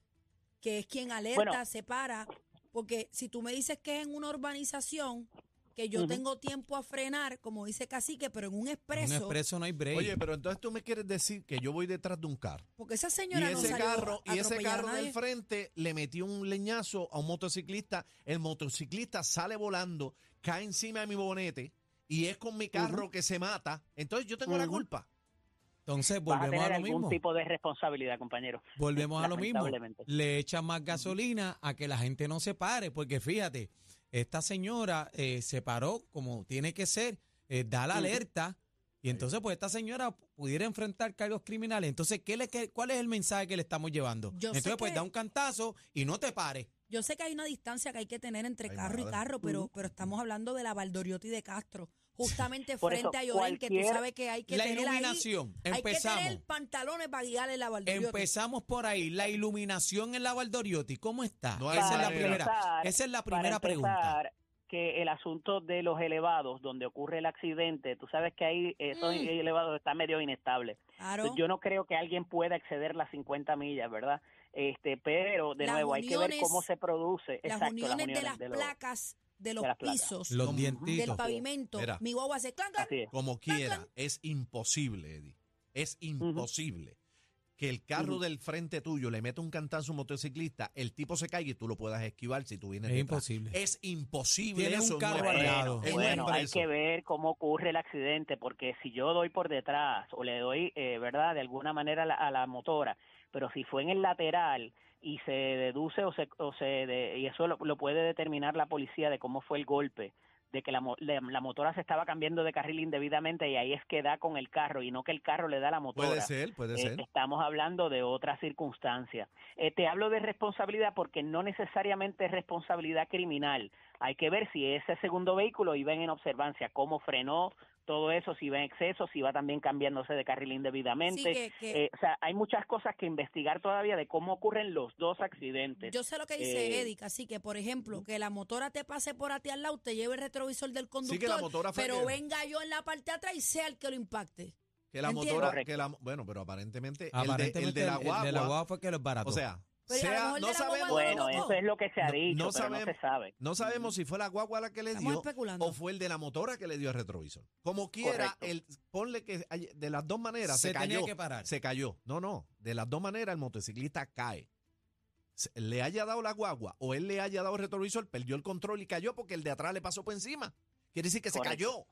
que 0.62 0.78
es 0.78 0.86
quien 0.86 1.12
alerta, 1.12 1.44
Bueno. 1.44 1.64
se 1.66 1.82
para. 1.82 2.26
Porque 2.72 3.08
si 3.12 3.28
tú 3.28 3.42
me 3.42 3.52
dices 3.52 3.78
que 3.78 4.00
es 4.00 4.06
en 4.06 4.14
una 4.14 4.28
urbanización, 4.30 5.28
que 5.74 5.88
yo 5.88 6.06
tengo 6.06 6.38
tiempo 6.38 6.76
a 6.76 6.82
frenar, 6.82 7.38
como 7.40 7.64
dice 7.64 7.86
Cacique, 7.88 8.28
pero 8.30 8.48
en 8.48 8.54
un 8.54 8.60
En 8.60 8.62
un 8.62 8.68
expreso, 8.68 9.14
expreso 9.16 9.58
no 9.58 9.64
hay 9.64 9.72
break. 9.72 9.96
Oye, 9.98 10.16
pero 10.16 10.34
entonces 10.34 10.60
tú 10.60 10.70
me 10.70 10.82
quieres 10.82 11.06
decir 11.06 11.44
que 11.44 11.58
yo 11.58 11.72
voy 11.72 11.86
detrás 11.86 12.20
de 12.20 12.26
un 12.26 12.36
carro. 12.36 12.64
porque 12.76 12.94
esa 12.94 13.08
Y 13.08 13.10
señora 13.10 13.50
no 13.50 13.58
ese 13.58 13.68
salió 13.68 13.84
carro, 13.84 14.22
a 14.26 14.34
y 14.34 14.38
ese 14.38 14.56
carro 14.62 14.92
del 14.92 15.12
frente 15.12 15.72
le 15.74 15.94
metió 15.94 16.26
un 16.26 16.48
leñazo 16.48 17.08
a 17.12 17.18
un 17.18 17.26
motociclista. 17.26 18.04
El 18.24 18.38
motociclista 18.40 19.22
sale 19.22 19.56
volando, 19.56 20.14
cae 20.40 20.64
encima 20.64 21.00
de 21.00 21.06
mi 21.06 21.14
bonete 21.14 21.72
y 22.08 22.26
es 22.26 22.36
con 22.38 22.56
mi 22.58 22.68
carro 22.68 23.10
que 23.10 23.22
se 23.22 23.38
mata. 23.38 23.82
Entonces 23.96 24.26
yo 24.28 24.36
tengo 24.36 24.58
la 24.58 24.66
culpa. 24.66 25.06
Entonces 25.80 26.22
Vas 26.22 26.36
a 26.36 26.44
volvemos 26.44 26.50
tener 26.50 26.64
a 26.66 26.68
lo 26.68 26.74
algún 26.84 27.00
mismo. 27.00 27.08
tipo 27.08 27.32
de 27.34 27.44
responsabilidad, 27.44 28.18
compañero. 28.18 28.62
Volvemos 28.76 29.24
a 29.24 29.28
lo 29.28 29.36
mismo. 29.36 29.60
Lamentablemente. 29.60 30.04
Le 30.06 30.38
echan 30.38 30.64
más 30.64 30.84
gasolina 30.84 31.58
a 31.62 31.74
que 31.74 31.88
la 31.88 31.96
gente 31.98 32.28
no 32.28 32.38
se 32.38 32.54
pare, 32.54 32.90
porque 32.90 33.18
fíjate, 33.18 33.70
esta 34.12 34.42
señora 34.42 35.10
eh, 35.14 35.42
se 35.42 35.62
paró 35.62 36.04
como 36.10 36.44
tiene 36.46 36.74
que 36.74 36.86
ser, 36.86 37.18
eh, 37.48 37.64
da 37.66 37.86
la 37.86 37.96
alerta, 37.96 38.56
y 39.02 39.08
entonces 39.08 39.40
pues 39.40 39.54
esta 39.54 39.68
señora 39.68 40.14
pudiera 40.34 40.64
enfrentar 40.66 41.14
cargos 41.14 41.42
criminales. 41.42 41.88
Entonces, 41.88 42.20
¿qué 42.24 42.36
le, 42.36 42.48
qué- 42.48 42.70
¿cuál 42.70 42.90
es 42.90 42.98
el 42.98 43.08
mensaje 43.08 43.46
que 43.46 43.56
le 43.56 43.62
estamos 43.62 43.90
llevando? 43.90 44.30
Yo 44.34 44.52
sé 44.52 44.58
entonces, 44.58 44.76
pues 44.78 44.90
que- 44.92 44.96
da 44.96 45.02
un 45.02 45.10
cantazo 45.10 45.74
y 45.94 46.04
no 46.04 46.18
te 46.20 46.32
pares. 46.32 46.66
Yo 46.88 47.02
sé 47.02 47.16
que 47.16 47.22
hay 47.22 47.32
una 47.32 47.44
distancia 47.44 47.92
que 47.92 47.98
hay 47.98 48.06
que 48.06 48.18
tener 48.18 48.44
entre 48.44 48.68
Ay, 48.70 48.76
carro 48.76 48.98
y 49.00 49.04
carro, 49.10 49.40
pero, 49.40 49.70
pero 49.72 49.86
estamos 49.86 50.18
hablando 50.20 50.54
de 50.54 50.64
la 50.64 50.74
Valdoriotti 50.74 51.28
de 51.28 51.42
Castro, 51.42 51.88
justamente 52.20 52.78
Por 52.78 52.92
frente 52.92 53.08
eso, 53.08 53.18
a 53.18 53.24
Llorén, 53.24 53.58
que 53.58 53.68
tú 53.68 53.74
cualquier- 53.74 53.94
sabes 53.94 54.12
que 54.12 54.30
hay 54.30 54.44
que 54.44 54.56
La 54.56 54.64
tener 54.64 54.78
ahí, 54.78 54.84
iluminación, 54.84 55.54
hay 55.64 55.72
que 55.72 55.78
empezamos. 55.78 56.22
tener 56.22 56.42
pantalones 56.44 57.08
para 57.08 57.22
guiarle 57.24 57.56
la 57.56 57.68
Valdoriotti. 57.70 58.06
Empezamos 58.06 58.62
por 58.64 58.86
ahí, 58.86 59.10
la 59.10 59.28
iluminación 59.28 60.14
en 60.14 60.22
la 60.22 60.34
Valdoriotti, 60.34 60.96
¿cómo 60.96 61.24
está? 61.24 61.56
No 61.58 61.70
hay 61.70 61.78
esa, 61.78 61.86
es 61.86 61.90
la 61.92 61.96
manera. 62.04 62.20
primera, 62.20 62.44
empezar- 62.44 62.86
esa 62.86 63.04
es 63.04 63.10
la 63.10 63.22
para 63.22 63.36
primera 63.38 63.60
pregunta. 63.60 63.92
empezar, 63.94 64.32
que 64.68 65.02
el 65.02 65.08
asunto 65.08 65.60
de 65.60 65.82
los 65.82 66.00
elevados, 66.00 66.62
donde 66.62 66.86
ocurre 66.86 67.18
el 67.18 67.26
accidente, 67.26 67.96
tú 67.96 68.06
sabes 68.06 68.32
que 68.34 68.44
ahí 68.44 68.76
esos 68.78 69.12
Mm. 69.16 69.28
elevados 69.28 69.76
están 69.76 69.96
medio 69.96 70.20
inestables. 70.20 70.78
Claro. 70.96 71.34
Yo 71.36 71.48
no 71.48 71.58
creo 71.58 71.84
que 71.86 71.96
alguien 71.96 72.24
pueda 72.24 72.54
exceder 72.54 72.94
las 72.94 73.10
50 73.10 73.56
millas, 73.56 73.90
¿verdad? 73.90 74.20
Este, 74.52 74.96
pero 74.96 75.54
de 75.54 75.66
Las 75.66 75.74
nuevo 75.74 75.94
hay 75.94 76.02
que 76.02 76.16
ver 76.16 76.30
uniones- 76.30 76.40
cómo 76.42 76.62
se 76.62 76.76
produce. 76.76 77.40
las 77.42 77.54
Exacto, 77.54 77.74
uniones, 77.74 78.06
de 78.06 78.22
las 78.22 78.38
de 78.38 78.48
los- 78.48 78.58
placas 78.58 79.16
de 79.40 79.54
los 79.54 79.64
de 79.64 79.74
pisos, 79.76 80.30
Los 80.30 80.54
dientitos. 80.54 81.06
del 81.08 81.16
pavimento, 81.16 81.78
Mira. 81.80 81.98
mi 82.00 82.12
guagua 82.12 82.36
hace 82.36 82.52
clan. 82.54 82.70
Como 83.10 83.38
quiera, 83.40 83.88
es 83.96 84.18
imposible, 84.22 85.16
Eddie. 85.16 85.36
Es 85.74 85.96
imposible 86.00 86.96
que 87.56 87.68
el 87.68 87.84
carro 87.84 88.18
del 88.18 88.38
frente 88.38 88.80
tuyo 88.80 89.10
le 89.10 89.20
meta 89.20 89.42
un 89.42 89.50
cantazo 89.50 89.90
a 89.90 89.92
un 89.92 89.98
motociclista, 89.98 90.72
el 90.74 90.94
tipo 90.94 91.14
se 91.16 91.28
caiga 91.28 91.50
y 91.50 91.54
tú 91.54 91.68
lo 91.68 91.76
puedas 91.76 92.02
esquivar 92.02 92.44
si 92.44 92.56
tú 92.56 92.70
vienes 92.70 92.90
Es 92.90 92.96
detrás. 92.96 93.28
imposible. 93.30 93.50
Es 93.62 93.78
imposible 93.82 94.66
Tienes 94.68 94.84
eso. 94.86 94.94
un 94.94 95.00
carro 95.00 95.28
al 95.28 95.42
lado. 95.42 95.82
Bueno, 95.92 96.26
hay 96.28 96.46
que 96.46 96.66
ver 96.66 97.04
cómo 97.04 97.28
ocurre 97.30 97.68
el 97.70 97.76
accidente, 97.76 98.38
porque 98.38 98.74
si 98.82 98.92
yo 98.92 99.12
doy 99.12 99.28
por 99.28 99.50
detrás 99.50 100.08
o 100.12 100.24
le 100.24 100.38
doy, 100.38 100.72
eh, 100.74 100.98
¿verdad?, 100.98 101.34
de 101.34 101.40
alguna 101.40 101.74
manera 101.74 102.04
a 102.04 102.06
la, 102.06 102.14
a 102.14 102.30
la 102.30 102.46
motora, 102.46 102.96
pero 103.30 103.50
si 103.50 103.64
fue 103.64 103.82
en 103.82 103.90
el 103.90 104.02
lateral 104.02 104.72
y 105.00 105.18
se 105.20 105.32
deduce 105.32 106.04
o 106.04 106.12
se, 106.12 106.28
o 106.38 106.52
se 106.52 106.64
de- 106.64 107.18
y 107.18 107.26
eso 107.26 107.46
lo, 107.46 107.56
lo 107.60 107.76
puede 107.76 108.02
determinar 108.02 108.56
la 108.56 108.66
policía 108.66 109.08
de 109.10 109.18
cómo 109.18 109.40
fue 109.40 109.58
el 109.58 109.64
golpe, 109.64 110.12
de 110.52 110.62
que 110.62 110.72
la, 110.72 110.80
mo- 110.80 110.96
la, 110.98 111.20
la 111.20 111.40
motora 111.40 111.72
se 111.74 111.80
estaba 111.80 112.04
cambiando 112.04 112.42
de 112.42 112.52
carril 112.52 112.80
indebidamente 112.80 113.48
y 113.48 113.56
ahí 113.56 113.72
es 113.72 113.84
que 113.86 114.02
da 114.02 114.18
con 114.18 114.36
el 114.36 114.50
carro 114.50 114.82
y 114.82 114.90
no 114.90 115.04
que 115.04 115.12
el 115.12 115.22
carro 115.22 115.46
le 115.48 115.60
da 115.60 115.68
a 115.68 115.70
la 115.70 115.80
motora. 115.80 116.08
Puede 116.08 116.20
ser, 116.22 116.52
puede 116.54 116.74
Eh, 116.74 116.88
ser. 116.88 117.00
estamos 117.00 117.40
hablando 117.42 117.88
de 117.88 118.02
otra 118.02 118.36
circunstancia. 118.38 119.28
Eh, 119.56 119.70
te 119.70 119.86
hablo 119.86 120.10
de 120.10 120.18
responsabilidad 120.18 120.92
porque 120.94 121.22
no 121.22 121.42
necesariamente 121.44 122.24
es 122.24 122.30
responsabilidad 122.32 123.08
criminal. 123.08 123.70
Hay 124.00 124.16
que 124.16 124.28
ver 124.28 124.50
si 124.52 124.66
ese 124.66 124.96
segundo 124.96 125.36
vehículo 125.36 125.76
iba 125.76 125.92
en 125.92 126.10
observancia, 126.10 126.68
cómo 126.72 126.98
frenó, 126.98 127.52
todo 127.90 128.12
eso, 128.12 128.36
si 128.36 128.48
va 128.50 128.58
en 128.58 128.64
exceso, 128.64 129.08
si 129.12 129.20
va 129.20 129.32
también 129.32 129.58
cambiándose 129.58 130.12
de 130.12 130.24
carril 130.24 130.50
Sí, 130.50 130.54
indebidamente. 130.54 131.22
que- 131.32 131.52
que- 131.58 131.84
Eh, 131.86 131.90
o 131.92 131.98
sea, 131.98 132.16
hay 132.20 132.34
muchas 132.34 132.64
cosas 132.66 132.94
que 132.96 133.04
investigar 133.04 133.60
todavía 133.60 133.96
de 133.96 134.06
cómo 134.06 134.32
ocurren 134.34 134.74
los 134.74 134.96
dos 134.96 135.20
accidentes. 135.20 135.92
Yo 135.92 136.04
sé 136.04 136.16
lo 136.16 136.24
que 136.26 136.36
dice 136.36 136.68
Eh, 136.68 136.80
Edic, 136.82 137.02
así 137.02 137.26
que, 137.26 137.40
por 137.40 137.56
ejemplo, 137.56 138.04
que 138.04 138.20
la 138.20 138.30
motora 138.30 138.70
te 138.70 138.84
pase 138.84 139.12
por 139.12 139.32
a 139.32 139.40
ti 139.40 139.50
al 139.50 139.62
lado, 139.62 139.78
te 139.78 139.96
lleve 139.96 140.14
el 140.14 140.20
retrovisor 140.20 140.70
del 140.70 140.88
conductor, 140.88 141.14
Sí, 141.16 141.18
que 141.18 141.26
la 141.28 141.38
motora 141.38 141.72
pero 141.72 141.98
que- 141.98 142.06
venga 142.06 142.44
yo 142.44 142.62
en 142.62 142.70
la 142.70 142.82
parte 142.82 143.10
de 143.10 143.12
atrás 143.16 143.34
y 143.34 143.40
sea 143.40 143.66
el 143.66 143.76
que 143.76 143.90
lo 143.90 143.96
impacte. 143.96 144.54
Que 144.92 145.02
la 145.02 145.10
motora, 145.10 145.64
que 145.64 145.76
la, 145.76 145.88
bueno, 146.00 146.24
pero 146.24 146.42
aparentemente, 146.42 147.06
el 147.06 147.10
de- 147.10 147.18
Aparentemente 147.18 147.58
el 147.60 147.74
de, 147.74 147.86
la 147.86 147.92
el 147.94 147.98
de 147.98 148.04
la 148.04 148.10
guagua, 148.12 148.46
guagua 148.46 148.64
fue 148.66 148.78
que 148.80 148.90
los 148.92 149.02
barató. 149.02 149.30
o 149.30 149.32
sea, 149.32 149.58
Pero 149.90 150.00
sea, 150.00 150.34
no 150.40 150.54
sabemos. 150.54 150.88
no 150.88 150.94
Bueno, 150.94 151.26
tocó. 151.26 151.30
eso 151.30 151.52
es 151.52 151.64
lo 151.64 151.76
que 151.76 151.90
se 151.90 152.00
ha 152.00 152.06
No- 152.06 152.12
dicho, 152.12 152.44
no 152.44 152.50
pero 152.52 152.68
no 152.68 152.74
sabemos. 152.76 152.94
se 152.94 153.00
sabe. 153.00 153.34
No 153.38 153.54
sabemos 153.54 153.94
si 153.96 154.04
fue 154.04 154.18
la 154.18 154.28
guagua 154.28 154.60
la 154.60 154.70
que 154.72 154.82
le 154.82 154.94
dio 154.94 155.22
o 155.58 155.72
fue 155.72 155.92
el 155.92 155.98
de 155.98 156.08
la 156.08 156.16
motora 156.18 156.56
que 156.56 156.66
le 156.66 156.78
dio 156.78 156.88
el 156.90 156.94
retrovisor. 156.94 157.44
Como 157.62 157.90
quiera, 157.90 158.36
Correcto. 158.38 158.46
el, 158.46 158.64
ponle 158.90 159.24
que 159.24 159.44
de 159.74 159.90
las 159.90 160.06
dos 160.06 160.18
maneras 160.20 160.60
se, 160.60 160.68
Se 160.68 160.74
tenía 160.74 160.96
cayó. 160.98 161.06
que 161.06 161.16
parar. 161.16 161.46
Se 161.46 161.60
cayó. 161.60 161.98
No, 162.04 162.20
no. 162.20 162.46
De 162.58 162.74
las 162.74 162.88
dos 162.88 163.00
maneras 163.00 163.32
el 163.32 163.38
motociclista 163.38 164.06
cae. 164.06 164.48
Le 165.54 165.82
haya 165.82 166.04
dado 166.04 166.20
la 166.22 166.32
guagua 166.32 166.76
o 166.78 166.92
él 166.94 167.08
le 167.08 167.20
haya 167.20 167.42
dado 167.42 167.54
el 167.56 167.62
retrovisor, 167.62 168.06
perdió 168.08 168.36
el 168.36 168.42
control 168.42 168.82
y 168.82 168.86
cayó 168.86 169.14
porque 169.14 169.34
el 169.34 169.42
de 169.42 169.50
atrás 169.50 169.72
le 169.72 169.80
pasó 169.80 170.04
por 170.04 170.12
encima. 170.12 170.54
Quiere 170.92 171.06
decir 171.06 171.22
que 171.22 171.30
se 171.30 171.40
cayó. 171.40 171.86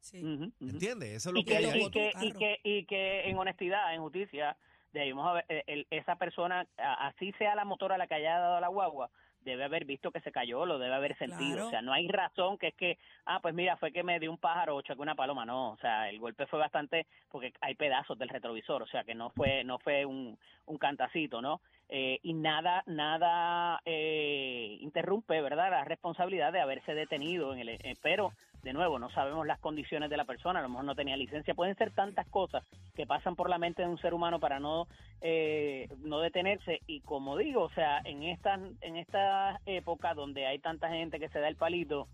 Sí. 0.00 0.22
¿Entiendes? 0.60 1.10
Eso 1.16 1.30
es 1.30 1.34
lo 1.34 1.40
y 1.40 1.44
que, 1.44 1.58
que, 1.58 1.60
y, 1.78 1.90
que, 1.90 2.12
tu 2.12 2.24
y, 2.24 2.28
carro. 2.32 2.38
que, 2.38 2.60
y 2.64 2.86
que 2.86 3.28
en 3.28 3.36
honestidad, 3.36 3.94
en 3.94 4.00
justicia, 4.00 4.56
debimos 4.92 5.26
haber, 5.26 5.44
eh, 5.48 5.64
el- 5.66 5.86
esa 5.90 6.16
persona, 6.16 6.66
así 6.76 7.32
sea 7.32 7.54
la 7.54 7.64
motora 7.64 7.98
la 7.98 8.06
que 8.06 8.14
haya 8.14 8.38
dado 8.38 8.60
la 8.60 8.68
guagua, 8.68 9.10
debe 9.40 9.64
haber 9.64 9.84
visto 9.84 10.10
que 10.10 10.20
se 10.20 10.32
cayó, 10.32 10.66
lo 10.66 10.78
debe 10.78 10.94
haber 10.94 11.16
sentido. 11.16 11.52
Claro. 11.54 11.66
O 11.68 11.70
sea, 11.70 11.80
no 11.80 11.92
hay 11.92 12.08
razón 12.08 12.58
que 12.58 12.68
es 12.68 12.74
que, 12.74 12.98
ah, 13.24 13.38
pues 13.40 13.54
mira, 13.54 13.76
fue 13.76 13.92
que 13.92 14.02
me 14.02 14.18
dio 14.18 14.30
un 14.30 14.36
pájaro 14.38 14.76
o 14.76 14.82
choqué 14.82 15.00
una 15.00 15.14
paloma. 15.14 15.46
No, 15.46 15.70
o 15.70 15.76
sea, 15.78 16.08
el 16.10 16.18
golpe 16.18 16.46
fue 16.46 16.58
bastante, 16.58 17.06
porque 17.30 17.52
hay 17.60 17.74
pedazos 17.74 18.18
del 18.18 18.28
retrovisor, 18.28 18.82
o 18.82 18.86
sea, 18.86 19.04
que 19.04 19.14
no 19.14 19.30
fue 19.30 19.64
no 19.64 19.78
fue 19.78 20.04
un, 20.04 20.36
un 20.66 20.76
cantacito, 20.78 21.40
¿no? 21.40 21.60
Eh, 21.88 22.18
y 22.22 22.34
nada 22.34 22.82
nada 22.86 23.80
eh, 23.86 24.76
interrumpe, 24.80 25.40
¿verdad?, 25.40 25.70
la 25.70 25.84
responsabilidad 25.84 26.52
de 26.52 26.60
haberse 26.60 26.94
detenido 26.94 27.54
en 27.54 27.60
el... 27.60 27.68
eh, 27.70 27.96
pero, 28.02 28.32
de 28.62 28.72
nuevo, 28.72 28.98
no 28.98 29.10
sabemos 29.10 29.46
las 29.46 29.60
condiciones 29.60 30.10
de 30.10 30.16
la 30.16 30.24
persona, 30.24 30.58
a 30.58 30.62
lo 30.62 30.68
mejor 30.68 30.84
no 30.84 30.94
tenía 30.94 31.16
licencia. 31.16 31.54
Pueden 31.54 31.76
ser 31.76 31.92
tantas 31.92 32.26
cosas 32.28 32.64
que 32.94 33.06
pasan 33.06 33.36
por 33.36 33.48
la 33.48 33.58
mente 33.58 33.82
de 33.82 33.88
un 33.88 33.98
ser 33.98 34.14
humano 34.14 34.40
para 34.40 34.58
no 34.58 34.88
eh, 35.20 35.88
no 35.98 36.20
detenerse 36.20 36.80
y 36.86 37.00
como 37.00 37.36
digo, 37.36 37.62
o 37.62 37.70
sea, 37.70 38.00
en 38.04 38.24
esta 38.24 38.58
en 38.80 38.96
esta 38.96 39.60
época 39.66 40.14
donde 40.14 40.46
hay 40.46 40.58
tanta 40.58 40.88
gente 40.88 41.18
que 41.18 41.28
se 41.28 41.40
da 41.40 41.48
el 41.48 41.56
palito, 41.56 42.08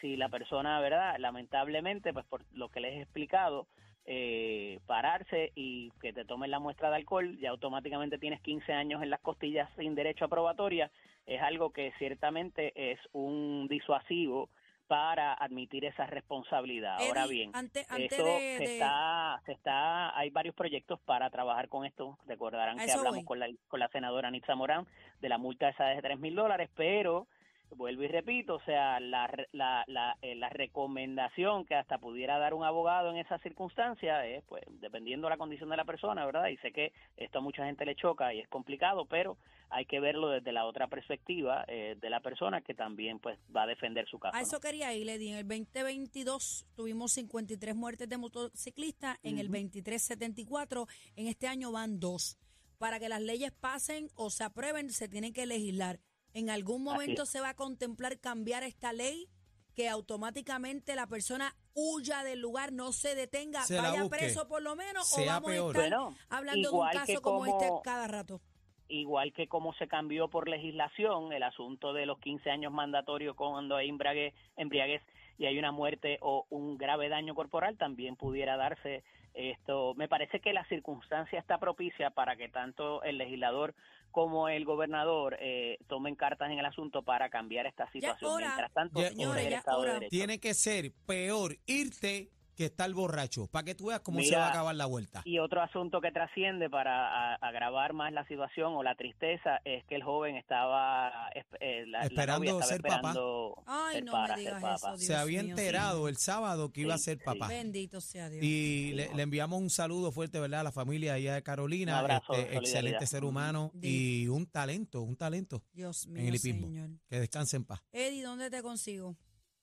si 0.00 0.16
la 0.16 0.28
persona, 0.28 0.80
¿verdad? 0.80 1.16
Lamentablemente, 1.18 2.12
pues 2.12 2.26
por 2.26 2.44
lo 2.52 2.68
que 2.70 2.80
les 2.80 2.94
he 2.94 3.02
explicado, 3.02 3.66
eh, 4.06 4.80
pararse 4.86 5.52
y 5.54 5.90
que 6.00 6.12
te 6.12 6.24
tomen 6.24 6.50
la 6.50 6.58
muestra 6.58 6.90
de 6.90 6.96
alcohol, 6.96 7.38
ya 7.38 7.50
automáticamente 7.50 8.18
tienes 8.18 8.40
15 8.40 8.72
años 8.72 9.02
en 9.02 9.10
las 9.10 9.20
costillas 9.20 9.68
sin 9.76 9.94
derecho 9.94 10.24
a 10.24 10.28
probatoria, 10.28 10.90
es 11.26 11.40
algo 11.42 11.70
que 11.70 11.92
ciertamente 11.98 12.72
es 12.92 12.98
un 13.12 13.68
disuasivo 13.68 14.48
para 14.90 15.34
admitir 15.34 15.84
esa 15.84 16.04
responsabilidad. 16.06 16.96
Ahora 16.98 17.28
bien, 17.28 17.52
antes 17.54 17.86
eso 17.88 18.24
de, 18.24 18.56
se 18.58 18.64
de- 18.64 18.72
está, 18.72 19.40
se 19.46 19.52
está, 19.52 20.18
hay 20.18 20.30
varios 20.30 20.52
proyectos 20.56 20.98
para 21.02 21.30
trabajar 21.30 21.68
con 21.68 21.86
esto. 21.86 22.18
Recordarán 22.26 22.76
que 22.76 22.90
hablamos 22.90 23.18
voy. 23.18 23.24
con 23.24 23.38
la, 23.38 23.48
con 23.68 23.78
la 23.78 23.86
senadora 23.90 24.32
Nitza 24.32 24.56
Morán 24.56 24.88
de 25.20 25.28
la 25.28 25.38
multa 25.38 25.68
esa 25.68 25.84
de 25.84 26.02
tres 26.02 26.18
mil 26.18 26.34
dólares, 26.34 26.70
pero 26.74 27.28
vuelvo 27.76 28.02
y 28.02 28.08
repito, 28.08 28.56
o 28.56 28.60
sea, 28.62 29.00
la, 29.00 29.30
la, 29.52 29.84
la, 29.86 30.16
eh, 30.22 30.34
la 30.34 30.48
recomendación 30.48 31.64
que 31.64 31.74
hasta 31.74 31.98
pudiera 31.98 32.38
dar 32.38 32.54
un 32.54 32.64
abogado 32.64 33.10
en 33.10 33.16
esa 33.16 33.38
circunstancia 33.38 34.26
es, 34.26 34.44
pues, 34.44 34.64
dependiendo 34.80 35.26
de 35.26 35.30
la 35.30 35.38
condición 35.38 35.70
de 35.70 35.76
la 35.76 35.84
persona, 35.84 36.26
¿verdad? 36.26 36.48
Y 36.48 36.56
sé 36.58 36.72
que 36.72 36.92
esto 37.16 37.38
a 37.38 37.42
mucha 37.42 37.64
gente 37.64 37.84
le 37.84 37.94
choca 37.94 38.34
y 38.34 38.40
es 38.40 38.48
complicado, 38.48 39.06
pero 39.06 39.36
hay 39.70 39.84
que 39.86 40.00
verlo 40.00 40.30
desde 40.30 40.52
la 40.52 40.66
otra 40.66 40.88
perspectiva 40.88 41.64
eh, 41.68 41.96
de 42.00 42.10
la 42.10 42.20
persona 42.20 42.60
que 42.60 42.74
también, 42.74 43.18
pues, 43.18 43.38
va 43.54 43.62
a 43.62 43.66
defender 43.66 44.06
su 44.08 44.18
caso. 44.18 44.36
A 44.36 44.40
¿no? 44.40 44.46
eso 44.46 44.60
quería 44.60 44.92
ir, 44.94 45.06
Lady. 45.06 45.28
En 45.28 45.36
el 45.38 45.48
2022 45.48 46.66
tuvimos 46.74 47.12
53 47.12 47.74
muertes 47.76 48.08
de 48.08 48.18
motociclistas, 48.18 49.18
en 49.22 49.38
el 49.38 49.46
Ujú. 49.46 49.52
23 49.52 50.02
74, 50.02 50.86
en 51.16 51.26
este 51.28 51.46
año 51.46 51.72
van 51.72 52.00
dos. 52.00 52.38
Para 52.78 52.98
que 52.98 53.08
las 53.10 53.20
leyes 53.20 53.52
pasen 53.52 54.08
o 54.14 54.30
se 54.30 54.42
aprueben, 54.42 54.90
se 54.90 55.08
tienen 55.08 55.32
que 55.34 55.44
legislar. 55.44 56.00
¿En 56.34 56.50
algún 56.50 56.82
momento 56.84 57.26
se 57.26 57.40
va 57.40 57.50
a 57.50 57.54
contemplar 57.54 58.18
cambiar 58.20 58.62
esta 58.62 58.92
ley? 58.92 59.28
Que 59.74 59.88
automáticamente 59.88 60.94
la 60.94 61.06
persona 61.06 61.54
huya 61.74 62.22
del 62.22 62.40
lugar, 62.40 62.72
no 62.72 62.92
se 62.92 63.14
detenga, 63.14 63.62
Se 63.62 63.78
vaya 63.80 64.08
preso 64.08 64.46
por 64.48 64.62
lo 64.62 64.76
menos, 64.76 65.12
o 65.12 65.16
Sea 65.16 65.34
vamos 65.34 65.50
peor. 65.52 65.76
a 65.76 65.82
estar 65.84 65.98
Bueno, 65.98 66.16
hablando 66.28 66.68
de 66.68 66.68
un 66.68 66.74
igual 66.74 66.92
caso 66.92 67.06
que 67.06 67.20
como 67.20 67.46
este 67.46 67.68
como- 67.68 67.82
cada 67.82 68.06
rato. 68.08 68.40
igual 68.88 69.32
que 69.32 69.46
como 69.46 69.72
se 69.74 69.86
cambió 69.86 70.28
por 70.28 70.48
legislación 70.48 71.32
el 71.32 71.44
asunto 71.44 71.92
de 71.92 72.06
los 72.06 72.18
15 72.18 72.50
años 72.50 72.72
mandatorios 72.72 73.36
cuando 73.36 73.76
hay 73.76 73.88
embriaguez, 73.88 74.34
embriaguez 74.56 75.02
y 75.38 75.46
hay 75.46 75.58
una 75.58 75.70
muerte 75.72 76.18
o 76.20 76.44
un 76.50 76.76
grave 76.76 77.08
daño 77.08 77.34
corporal, 77.34 77.78
también 77.78 78.16
pudiera 78.16 78.56
darse 78.56 79.04
esto. 79.32 79.94
Me 79.94 80.08
parece 80.08 80.40
que 80.40 80.52
la 80.52 80.64
circunstancia 80.66 81.38
está 81.38 81.58
propicia 81.58 82.10
para 82.10 82.34
que 82.36 82.48
tanto 82.48 83.02
el 83.04 83.16
legislador 83.16 83.74
como 84.10 84.48
el 84.48 84.64
gobernador 84.64 85.36
eh, 85.40 85.78
tomen 85.88 86.16
cartas 86.16 86.50
en 86.50 86.58
el 86.58 86.64
asunto 86.66 87.02
para 87.02 87.28
cambiar 87.30 87.66
esta 87.66 87.90
situación. 87.92 88.38
Mientras 88.38 88.72
tanto, 88.72 89.00
Ya 89.00 89.08
ese 89.08 89.22
es 89.22 89.28
hora, 89.28 89.42
el 89.42 89.50
ya 89.50 89.58
Estado 89.58 89.82
de 89.82 89.82
hora. 89.82 89.94
Derecho. 89.94 90.10
Tiene 90.10 90.38
que 90.40 90.54
ser 90.54 90.92
peor 91.06 91.56
irte 91.66 92.30
que 92.60 92.66
estar 92.66 92.92
borracho, 92.92 93.46
para 93.46 93.64
que 93.64 93.74
tú 93.74 93.86
veas 93.86 94.00
cómo 94.00 94.20
se 94.20 94.36
va 94.36 94.46
a 94.48 94.50
acabar 94.50 94.74
la 94.74 94.84
vuelta. 94.84 95.22
Y 95.24 95.38
otro 95.38 95.62
asunto 95.62 96.02
que 96.02 96.12
trasciende 96.12 96.68
para 96.68 97.32
a- 97.32 97.34
agravar 97.36 97.94
más 97.94 98.12
la 98.12 98.26
situación 98.26 98.74
o 98.74 98.82
la 98.82 98.94
tristeza 98.96 99.60
es 99.64 99.82
que 99.86 99.94
el 99.94 100.02
joven 100.02 100.36
estaba 100.36 101.30
eh, 101.60 101.86
la- 101.86 102.00
la 102.00 102.04
Esperando 102.04 102.50
novia 102.52 102.66
ser 102.66 102.82
papá. 102.82 102.94
esperando 102.96 103.62
Ay, 103.66 103.94
ser 103.94 104.04
no 104.04 104.12
para 104.12 104.36
me 104.36 104.42
ser 104.42 104.54
digas 104.56 104.62
papá. 104.62 104.74
eso, 104.76 104.96
Dios 104.98 105.04
se 105.06 105.16
había 105.16 105.42
mío, 105.42 105.50
enterado 105.52 106.08
el 106.08 106.16
sábado 106.18 106.70
que 106.70 106.82
iba 106.82 106.92
a 106.94 106.98
ser 106.98 107.16
sí. 107.18 107.24
papá. 107.24 107.48
Bendito 107.48 108.00
sea 108.02 108.28
Dios. 108.28 108.44
Y 108.44 108.50
Sí, 108.90 108.92
le, 108.94 109.22
enviamos 109.22 109.58
un 109.58 109.70
saludo 109.70 110.12
fuerte, 110.12 110.38
¿verdad? 110.38 110.60
A 110.60 110.64
la 110.64 110.72
familia 110.72 111.14
allá 111.14 111.34
de 111.34 111.42
Carolina. 111.42 111.92
Un 111.94 111.98
abrazo 112.00 112.34
este, 112.34 112.56
excelente 112.58 113.06
ser 113.06 113.24
humano 113.24 113.72
y 113.80 114.28
un 114.28 114.46
talento, 114.46 115.00
un 115.00 115.16
talento 115.16 115.62
Dios 115.72 116.04
en 116.06 116.12
mío, 116.12 116.28
el 116.28 116.34
hipismo. 116.34 116.66
Señor. 116.66 116.90
Que 117.08 117.20
descanse 117.20 117.56
en 117.56 117.64
paz. 117.64 117.80
Eddie, 117.92 118.22
¿dónde 118.22 118.50
te 118.50 118.62
consigo? 118.62 119.16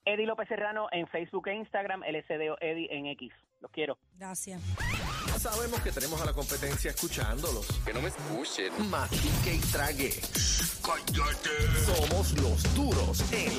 Eddie 0.08 0.26
López 0.26 0.48
Serrano 0.48 0.88
en 0.94 1.06
Facebook 1.08 1.50
e 1.50 1.56
Instagram, 1.56 2.02
LSDO 2.02 2.56
Eddie 2.62 2.88
en 2.92 3.08
X. 3.08 3.34
Los 3.60 3.70
quiero. 3.72 3.98
Gracias. 4.16 4.62
Sabemos 5.38 5.82
que 5.82 5.92
tenemos 5.92 6.22
a 6.22 6.26
la 6.26 6.34
competencia 6.34 6.92
escuchándolos. 6.92 7.68
Que 7.86 7.94
no 7.94 8.02
me 8.02 8.08
escuchen. 8.08 8.72
Matique 8.90 9.56
y 9.56 9.60
trague. 9.72 10.12
Somos 11.86 12.34
los 12.42 12.76
duros 12.76 13.34
en 13.34 13.52